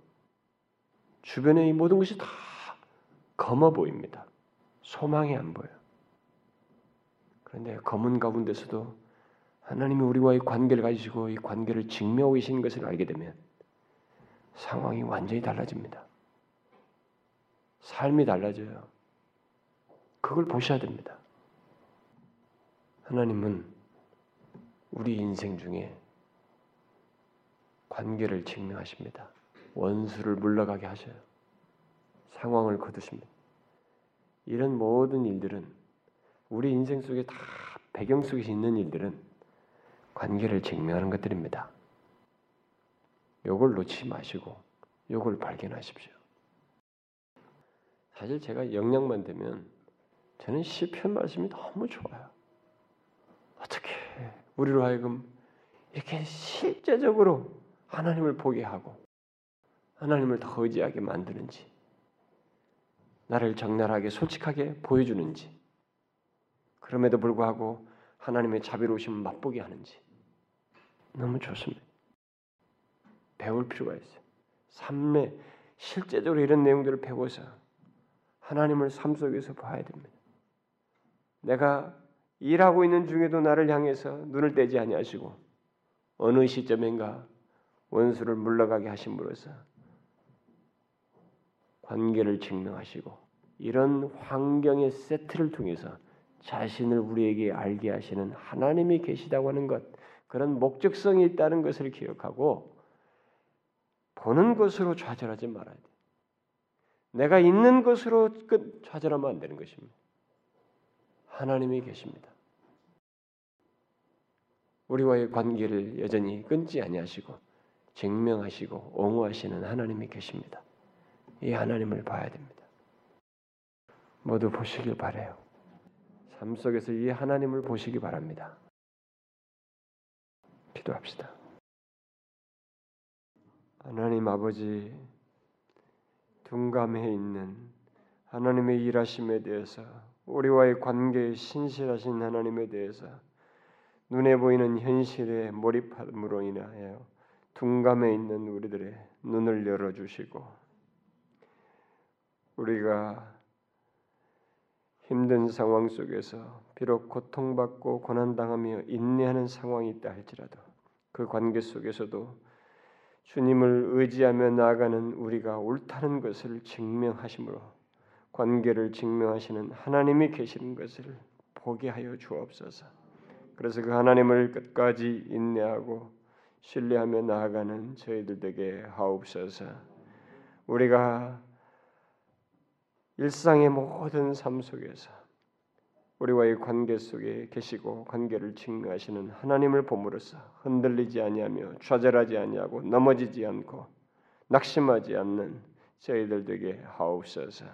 [1.23, 2.27] 주변의 이 모든 것이 다
[3.37, 4.27] 검어 보입니다.
[4.85, 5.69] 소망이 안 보여.
[7.43, 8.95] 그런데 검은 가운데서도
[9.63, 13.35] 하나님이 우리와의 관계를 가지시고 이 관계를 증명하고 계신 것을 알게 되면
[14.55, 16.05] 상황이 완전히 달라집니다.
[17.81, 18.87] 삶이 달라져요.
[20.21, 21.17] 그걸 보셔야 됩니다.
[23.05, 23.65] 하나님은
[24.93, 25.95] 우리 인생 중에
[27.89, 29.29] 관계를 증명하십니다.
[29.75, 31.15] 원수를 물러가게 하셔요.
[32.33, 33.34] 상황을 거두십니다.
[34.47, 35.67] 이런 모든 일들은
[36.51, 37.35] 우리 인생 속에 다
[37.93, 39.19] 배경 속에 있는 일들은
[40.15, 41.71] 관계를 증명하는 것들입니다.
[43.47, 44.57] 요걸 놓지 마시고
[45.11, 46.13] 요걸 발견하십시오.
[48.13, 49.67] 사실 제가 영향만 되면
[50.39, 52.29] 저는 시편 말씀이 너무 좋아요.
[53.59, 53.91] 어떻게
[54.57, 55.25] 우리로 하여금
[55.93, 57.51] 이렇게 실제적으로
[57.87, 59.05] 하나님을 보게 하고
[59.97, 61.67] 하나님을 더 의지하게 만드는지
[63.35, 65.51] 나를 적나라하게 솔직하게 보여주는지
[66.79, 67.85] 그럼에도 불구하고
[68.19, 69.99] 하나님의 자비로우심을 맛보게 하는지
[71.13, 71.83] 너무 좋습니다.
[73.37, 74.23] 배울 필요가 있어요.
[74.69, 75.37] 삶에
[75.77, 77.43] 실제적으로 이런 내용들을 배워서
[78.39, 80.11] 하나님을 삶 속에서 봐야 됩니다.
[81.41, 81.97] 내가
[82.39, 85.37] 일하고 있는 중에도 나를 향해서 눈을 떼지 아니하시고
[86.19, 87.27] 어느 시점인가
[87.91, 89.51] 원수를 물러가게 하심으로써
[91.83, 93.24] 관계를 증명하시고
[93.59, 95.97] 이런 환경의 세트를 통해서
[96.43, 99.83] 자신을 우리에게 알게 하시는 하나님이 계시다고 하는 것
[100.27, 102.75] 그런 목적성이 있다는 것을 기억하고
[104.17, 105.83] 보는 것으로 좌절하지 말아야 돼.
[107.13, 109.95] 내가 있는 것으로 끝 좌절하면 안 되는 것입니다.
[111.29, 112.29] 하나님이 계십니다.
[114.89, 117.35] 우리와의 관계를 여전히 끊지 아니하시고
[117.95, 120.61] 증명하시고 옹호하시는 하나님이 계십니다.
[121.43, 122.54] 이 하나님을 봐야 됩니다.
[124.25, 125.37] 모두 보시길 바래요.
[126.39, 128.57] 삶 속에서 이 하나님을 보시기 바랍니다.
[130.73, 131.31] 기도합시다.
[133.81, 134.97] 하나님 아버지
[136.45, 137.71] 둔감해 있는
[138.27, 139.85] 하나님의 일하심에 대해서
[140.25, 143.07] 우리와의 관계에 신실하신 하나님에 대해서
[144.09, 147.07] 눈에 보이는 현실에 몰입함으로 인하여
[147.53, 150.43] 둔감해 있는 우리들의 눈을 열어 주시고
[152.57, 153.34] 우리가
[155.05, 160.59] 힘든 상황 속에서 비록 고통받고 고난당하며 인내하는 상황이 있다 할지라도
[161.13, 162.37] 그 관계 속에서도
[163.25, 167.61] 주님을 의지하며 나아가는 우리가 옳다는 것을 증명하심으로
[168.33, 171.17] 관계를 증명하시는 하나님이 계시는 것을
[171.55, 172.87] 보게 하여 주옵소서.
[173.57, 176.13] 그래서 그 하나님을 끝까지 인내하고
[176.63, 179.67] 신뢰하며 나아가는 저희들 에게 하옵소서.
[180.67, 181.41] 우리가
[183.17, 185.11] 일상의 모든 삶 속에서
[186.19, 193.87] 우리와의 관계 속에 계시고 관계를 증명하시는 하나님을 봄으로써 흔들리지 아니하며 좌절하지 아니하고 넘어지지 않고
[194.49, 195.61] 낙심하지 않는
[195.99, 197.65] 저희들 되게 하옵소서.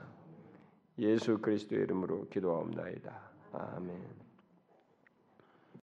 [0.99, 3.21] 예수 그리스도의 이름으로 기도하옵나이다.
[3.53, 4.30] 아멘.